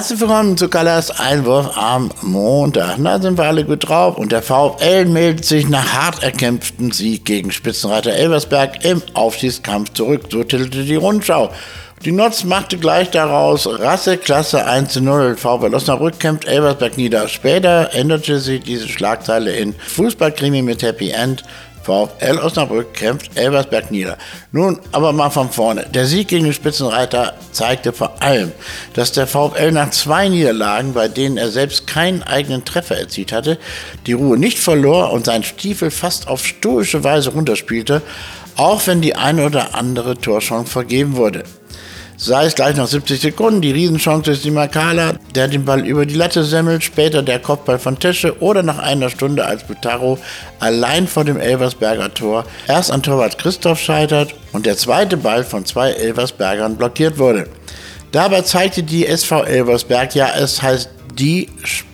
Herzlich 0.00 0.20
willkommen 0.20 0.56
zu 0.56 0.70
Gallas 0.70 1.10
Einwurf 1.20 1.76
am 1.76 2.10
Montag. 2.22 2.96
Da 3.04 3.20
sind 3.20 3.36
wir 3.36 3.44
alle 3.44 3.66
gut 3.66 3.86
drauf 3.86 4.16
und 4.16 4.32
der 4.32 4.40
VfL 4.40 5.04
meldet 5.04 5.44
sich 5.44 5.68
nach 5.68 5.92
hart 5.92 6.22
erkämpftem 6.22 6.90
Sieg 6.90 7.26
gegen 7.26 7.52
Spitzenreiter 7.52 8.14
Elversberg 8.14 8.82
im 8.82 9.02
Aufstiegskampf 9.12 9.92
zurück. 9.92 10.22
So 10.30 10.42
titelte 10.42 10.84
die 10.84 10.94
Rundschau. 10.94 11.50
Die 12.02 12.12
Notz 12.12 12.44
machte 12.44 12.78
gleich 12.78 13.10
daraus 13.10 13.66
Rasseklasse 13.66 14.64
1 14.64 14.90
zu 14.90 15.02
0. 15.02 15.36
VfL 15.36 15.74
Osnabrück 15.74 16.18
kämpft 16.18 16.46
Elversberg 16.46 16.96
nieder. 16.96 17.28
Später 17.28 17.90
änderte 17.92 18.38
sich 18.38 18.62
diese 18.62 18.88
Schlagzeile 18.88 19.52
in 19.52 19.74
Fußballkrimi 19.74 20.62
mit 20.62 20.82
Happy 20.82 21.10
End. 21.10 21.44
VfL 21.82 22.38
Osnabrück 22.38 22.94
kämpft 22.94 23.36
Elversberg 23.36 23.90
nieder. 23.90 24.18
Nun 24.52 24.78
aber 24.92 25.12
mal 25.12 25.30
von 25.30 25.50
vorne. 25.50 25.86
Der 25.92 26.06
Sieg 26.06 26.28
gegen 26.28 26.44
den 26.44 26.52
Spitzenreiter 26.52 27.34
zeigte 27.52 27.92
vor 27.92 28.22
allem, 28.22 28.52
dass 28.94 29.12
der 29.12 29.26
VfL 29.26 29.72
nach 29.72 29.90
zwei 29.90 30.28
Niederlagen, 30.28 30.92
bei 30.92 31.08
denen 31.08 31.36
er 31.36 31.50
selbst 31.50 31.86
keinen 31.86 32.22
eigenen 32.22 32.64
Treffer 32.64 32.98
erzielt 32.98 33.32
hatte, 33.32 33.58
die 34.06 34.12
Ruhe 34.12 34.36
nicht 34.36 34.58
verlor 34.58 35.12
und 35.12 35.26
seinen 35.26 35.44
Stiefel 35.44 35.90
fast 35.90 36.28
auf 36.28 36.46
stoische 36.46 37.02
Weise 37.04 37.30
runterspielte, 37.30 38.02
auch 38.56 38.86
wenn 38.86 39.00
die 39.00 39.14
eine 39.14 39.46
oder 39.46 39.74
andere 39.74 40.16
Torchance 40.16 40.70
vergeben 40.70 41.16
wurde 41.16 41.44
sei 42.20 42.44
es 42.44 42.54
gleich 42.54 42.76
nach 42.76 42.86
70 42.86 43.18
Sekunden, 43.18 43.62
die 43.62 43.70
Riesenchance 43.70 44.32
ist 44.32 44.44
die 44.44 44.50
Makala, 44.50 45.14
der 45.34 45.48
den 45.48 45.64
Ball 45.64 45.86
über 45.86 46.04
die 46.04 46.14
Latte 46.14 46.44
semmelt, 46.44 46.84
später 46.84 47.22
der 47.22 47.38
Kopfball 47.38 47.78
von 47.78 47.98
Tesche 47.98 48.38
oder 48.42 48.62
nach 48.62 48.78
einer 48.78 49.08
Stunde 49.08 49.46
als 49.46 49.64
Butaro 49.64 50.18
allein 50.58 51.08
vor 51.08 51.24
dem 51.24 51.40
Elversberger 51.40 52.12
Tor 52.12 52.44
erst 52.68 52.92
an 52.92 53.02
Torwart 53.02 53.38
Christoph 53.38 53.80
scheitert 53.80 54.34
und 54.52 54.66
der 54.66 54.76
zweite 54.76 55.16
Ball 55.16 55.44
von 55.44 55.64
zwei 55.64 55.92
Elversbergern 55.92 56.76
blockiert 56.76 57.16
wurde. 57.16 57.48
Dabei 58.12 58.42
zeigte 58.42 58.82
die 58.82 59.06
SV 59.06 59.44
Elversberg, 59.44 60.14
ja 60.14 60.28
es 60.36 60.60
heißt 60.60 60.90
die 61.14 61.48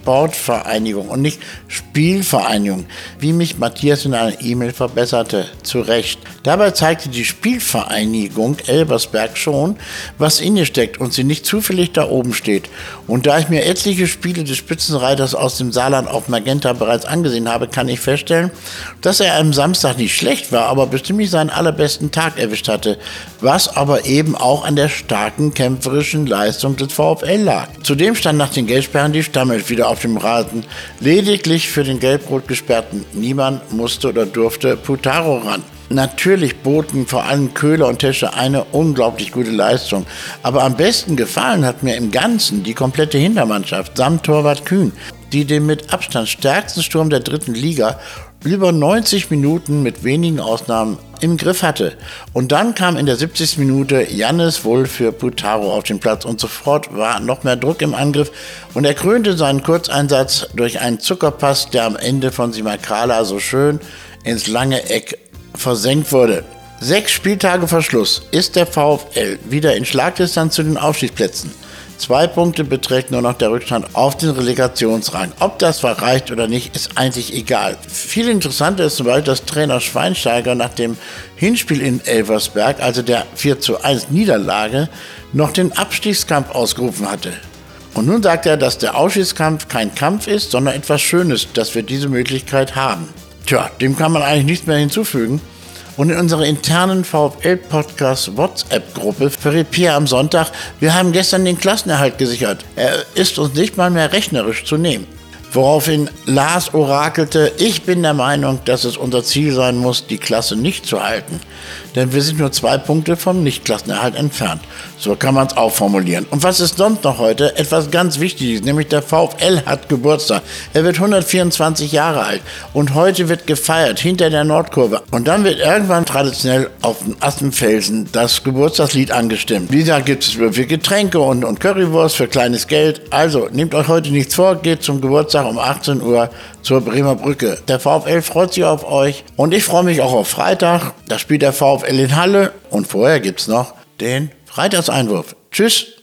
Sportvereinigung 0.07 1.09
und 1.09 1.21
nicht 1.21 1.41
Spielvereinigung, 1.67 2.87
wie 3.19 3.33
mich 3.33 3.59
Matthias 3.59 4.05
in 4.05 4.15
einer 4.15 4.41
E-Mail 4.41 4.73
verbesserte. 4.73 5.47
Zu 5.65 5.81
Recht. 5.81 6.21
Dabei 6.45 6.71
zeigte 6.71 7.09
die 7.09 7.25
Spielvereinigung 7.25 8.57
Elbersberg 8.69 9.37
schon, 9.37 9.75
was 10.17 10.41
in 10.41 10.57
ihr 10.57 10.65
steckt 10.65 11.01
und 11.01 11.12
sie 11.12 11.25
nicht 11.25 11.45
zufällig 11.45 11.91
da 11.91 12.09
oben 12.09 12.34
steht. 12.34 12.71
Und 13.09 13.27
da 13.27 13.41
ich 13.41 13.49
mir 13.49 13.67
etliche 13.67 14.07
Spiele 14.07 14.45
des 14.45 14.57
Spitzenreiters 14.57 15.34
aus 15.34 15.59
dem 15.59 15.73
Saarland 15.73 16.07
auf 16.07 16.29
Magenta 16.29 16.73
bereits 16.73 17.05
angesehen 17.05 17.49
habe, 17.49 17.67
kann 17.67 17.89
ich 17.89 17.99
feststellen, 17.99 18.53
dass 19.01 19.19
er 19.19 19.37
am 19.41 19.53
Samstag 19.53 19.99
nicht 19.99 20.17
schlecht 20.17 20.53
war, 20.53 20.67
aber 20.67 20.87
bestimmt 20.87 21.19
nicht 21.19 21.33
seinen 21.33 21.51
allerbesten 21.51 22.12
Tag 22.12 22.39
erwischt 22.39 22.69
hatte, 22.69 22.97
was 23.41 23.77
aber 23.77 24.07
eben 24.07 24.37
auch 24.37 24.65
an 24.65 24.77
der 24.77 24.89
starken 24.89 25.53
kämpferischen 25.53 26.29
Leistung 26.29 26.77
des 26.77 26.93
VfL 26.93 27.43
lag. 27.43 27.67
Zudem 27.83 28.15
stand 28.15 28.39
nach 28.39 28.51
den 28.51 28.69
Geldsperren 28.69 29.12
die 29.12 29.25
Stammelf 29.25 29.69
wieder 29.69 29.89
auf 29.89 29.95
dem 30.00 30.16
Rasen. 30.16 30.64
Lediglich 31.00 31.69
für 31.69 31.84
den 31.84 32.00
gelb-rot 32.00 32.48
gesperrten 32.48 33.05
Niemand 33.12 33.72
musste 33.72 34.08
oder 34.08 34.27
durfte 34.27 34.77
Putaro 34.77 35.38
ran. 35.38 35.62
Natürlich 35.88 36.56
boten 36.58 37.06
vor 37.06 37.25
allem 37.25 37.55
Köhler 37.55 37.86
und 37.86 38.00
Tesche 38.00 38.34
eine 38.34 38.64
unglaublich 38.64 39.30
gute 39.30 39.50
Leistung. 39.50 40.05
Aber 40.42 40.64
am 40.64 40.77
besten 40.77 41.14
gefallen 41.14 41.64
hat 41.64 41.84
mir 41.84 41.97
im 41.97 42.11
Ganzen 42.11 42.64
die 42.64 42.75
komplette 42.75 43.19
Hintermannschaft 43.19 43.97
samt 43.97 44.25
Torwart 44.25 44.64
Kühn, 44.64 44.92
die 45.32 45.44
den 45.44 45.66
mit 45.66 45.92
Abstand 45.92 46.28
stärksten 46.28 46.82
Sturm 46.82 47.10
der 47.10 47.20
dritten 47.20 47.55
Liga 47.55 47.98
über 48.44 48.70
90 48.70 49.30
Minuten 49.30 49.82
mit 49.82 50.05
wenigen 50.05 50.41
Ausnahmen 50.41 50.98
im 51.20 51.36
Griff 51.36 51.62
hatte. 51.62 51.94
Und 52.32 52.52
dann 52.52 52.74
kam 52.74 52.96
in 52.96 53.06
der 53.06 53.16
70. 53.16 53.58
Minute 53.58 54.06
Jannis 54.10 54.64
Wohl 54.64 54.86
für 54.86 55.10
Putaro 55.10 55.74
auf 55.74 55.84
den 55.84 55.98
Platz 55.98 56.24
und 56.24 56.38
sofort 56.38 56.94
war 56.97 57.19
noch 57.20 57.42
mehr 57.42 57.56
Druck 57.56 57.82
im 57.82 57.94
Angriff 57.94 58.30
und 58.74 58.84
er 58.84 58.94
krönte 58.94 59.36
seinen 59.36 59.62
Kurzeinsatz 59.62 60.47
durch 60.54 60.80
einen 60.80 61.00
Zuckerpass, 61.00 61.70
der 61.70 61.84
am 61.84 61.97
Ende 61.97 62.31
von 62.31 62.53
Simakala 62.53 63.25
so 63.25 63.41
schön 63.41 63.81
ins 64.25 64.47
lange 64.47 64.88
Eck 64.91 65.19
versenkt 65.54 66.12
wurde. 66.12 66.44
Sechs 66.81 67.12
Spieltage 67.12 67.66
vor 67.66 67.82
Schluss 67.82 68.22
ist 68.32 68.54
der 68.54 68.66
VfL 68.66 69.38
wieder 69.48 69.75
in 69.76 69.86
Schlagdistanz 69.86 70.54
zu 70.54 70.62
den 70.62 70.76
Aufstiegsplätzen. 70.76 71.50
Zwei 71.99 72.27
Punkte 72.27 72.62
beträgt 72.62 73.11
nur 73.11 73.23
noch 73.23 73.34
der 73.34 73.51
Rückstand 73.51 73.95
auf 73.95 74.17
den 74.17 74.31
Relegationsrang. 74.31 75.33
Ob 75.41 75.59
das 75.59 75.81
verreicht 75.81 76.31
oder 76.31 76.47
nicht, 76.47 76.77
ist 76.77 76.91
eigentlich 76.97 77.34
egal. 77.34 77.77
Viel 77.89 78.29
interessanter 78.29 78.84
ist 78.84 78.97
zum 78.97 79.07
Beispiel, 79.07 79.25
dass 79.25 79.45
Trainer 79.47 79.81
Schweinsteiger 79.81 80.55
nach 80.55 80.75
dem 80.75 80.99
Hinspiel 81.37 81.81
in 81.81 82.05
Elversberg, 82.05 82.83
also 82.83 83.03
der 83.03 83.27
4 83.34 83.61
zu 83.61 83.83
1 83.83 84.11
Niederlage, 84.11 84.89
noch 85.33 85.53
den 85.53 85.73
Abstiegskampf 85.73 86.51
ausgerufen 86.51 87.11
hatte. 87.11 87.33
Und 87.95 88.07
nun 88.07 88.23
sagt 88.23 88.45
er, 88.45 88.59
dass 88.59 88.77
der 88.77 88.97
Ausstiegskampf 88.97 89.69
kein 89.69 89.95
Kampf 89.95 90.27
ist, 90.27 90.51
sondern 90.51 90.75
etwas 90.75 91.01
Schönes, 91.01 91.49
dass 91.55 91.75
wir 91.75 91.83
diese 91.83 92.09
Möglichkeit 92.09 92.77
haben. 92.77 93.09
Tja, 93.47 93.71
dem 93.81 93.97
kann 93.97 94.13
man 94.13 94.23
eigentlich 94.23 94.45
nichts 94.45 94.67
mehr 94.67 94.77
hinzufügen. 94.77 95.41
Und 95.97 96.11
in 96.11 96.19
unserer 96.19 96.45
internen 96.45 97.05
VfL-Podcast 97.05 98.37
WhatsApp-Gruppe 98.37 99.31
verriet 99.31 99.71
Pierre 99.71 99.95
am 99.95 100.07
Sonntag, 100.07 100.51
wir 100.79 100.95
haben 100.95 101.12
gestern 101.12 101.45
den 101.45 101.59
Klassenerhalt 101.59 102.19
gesichert. 102.19 102.65
Er 102.77 103.05
ist 103.15 103.39
uns 103.39 103.55
nicht 103.55 103.77
mal 103.77 103.91
mehr 103.91 104.12
rechnerisch 104.12 104.65
zu 104.65 104.77
nehmen. 104.77 105.07
Woraufhin 105.56 106.11
Lars 106.27 106.75
orakelte, 106.75 107.50
ich 107.56 107.84
bin 107.84 108.03
der 108.03 108.12
Meinung, 108.12 108.59
dass 108.67 108.84
es 108.84 108.99
unser 108.99 109.25
Ziel 109.25 109.55
sein 109.55 109.78
muss, 109.78 110.06
die 110.06 110.19
Klasse 110.19 110.55
nicht 110.55 110.84
zu 110.84 111.03
halten. 111.03 111.41
Denn 111.94 112.12
wir 112.12 112.21
sind 112.21 112.39
nur 112.39 112.53
zwei 112.53 112.77
Punkte 112.77 113.17
vom 113.17 113.43
Nichtklassenerhalt 113.43 114.16
entfernt. 114.16 114.61
So 114.99 115.16
kann 115.16 115.34
man 115.34 115.47
es 115.47 115.56
auch 115.56 115.72
formulieren. 115.72 116.27
Und 116.31 116.43
was 116.43 116.61
ist 116.61 116.77
sonst 116.77 117.05
noch 117.05 117.19
heute? 117.19 117.56
Etwas 117.56 117.91
ganz 117.91 118.21
Wichtiges, 118.21 118.62
nämlich 118.65 118.89
der 118.89 119.00
VfL 119.00 119.62
hat 119.65 119.89
Geburtstag. 119.89 120.43
Er 120.75 120.84
wird 120.84 120.97
124 120.97 121.91
Jahre 121.91 122.25
alt. 122.25 122.43
Und 122.75 122.93
heute 122.93 123.31
wird 123.31 123.47
gefeiert 123.47 123.99
hinter 123.99 124.28
der 124.28 124.45
Nordkurve. 124.45 125.05
Und 125.11 125.27
dann 125.27 125.43
wird 125.45 125.59
irgendwann 125.59 126.05
traditionell 126.05 126.69
auf 126.83 126.99
dem 126.99 127.16
Assenfelsen 127.21 128.11
das 128.12 128.45
Geburtstagslied 128.45 129.11
angestimmt. 129.11 129.72
Wieder 129.72 130.03
gibt 130.03 130.25
es 130.25 130.33
für 130.33 130.50
Getränke 130.50 131.19
und, 131.21 131.47
und 131.47 131.61
Currywurst 131.61 132.16
für 132.16 132.28
kleines 132.28 132.66
Geld. 132.66 133.00
Also 133.09 133.49
nehmt 133.50 133.75
euch 133.75 133.89
heute 133.89 134.11
nichts 134.11 134.34
vor, 134.34 134.56
geht 134.56 134.83
zum 134.83 135.00
Geburtstag 135.00 135.46
um 135.49 135.59
18 135.59 136.03
Uhr 136.03 136.31
zur 136.62 136.81
Bremer 136.81 137.17
Brücke. 137.17 137.59
Der 137.69 137.81
VfL 137.81 138.23
freut 138.23 138.55
sich 138.55 138.65
auf 138.65 138.84
euch 138.91 139.25
und 139.37 139.55
ich 139.55 139.65
freue 139.65 139.84
mich 139.84 140.01
auch 140.01 140.12
auf 140.12 140.29
Freitag. 140.29 140.93
Da 141.09 141.19
spielt 141.19 141.43
der 141.43 141.53
VfL 141.53 141.99
in 141.99 142.17
Halle 142.17 142.53
und 142.71 142.87
vorher 142.87 143.21
gibt 143.21 143.41
es 143.41 143.49
noch 143.49 143.75
den 144.01 144.31
Freitagseinwurf. 144.47 145.37
Tschüss. 145.51 145.96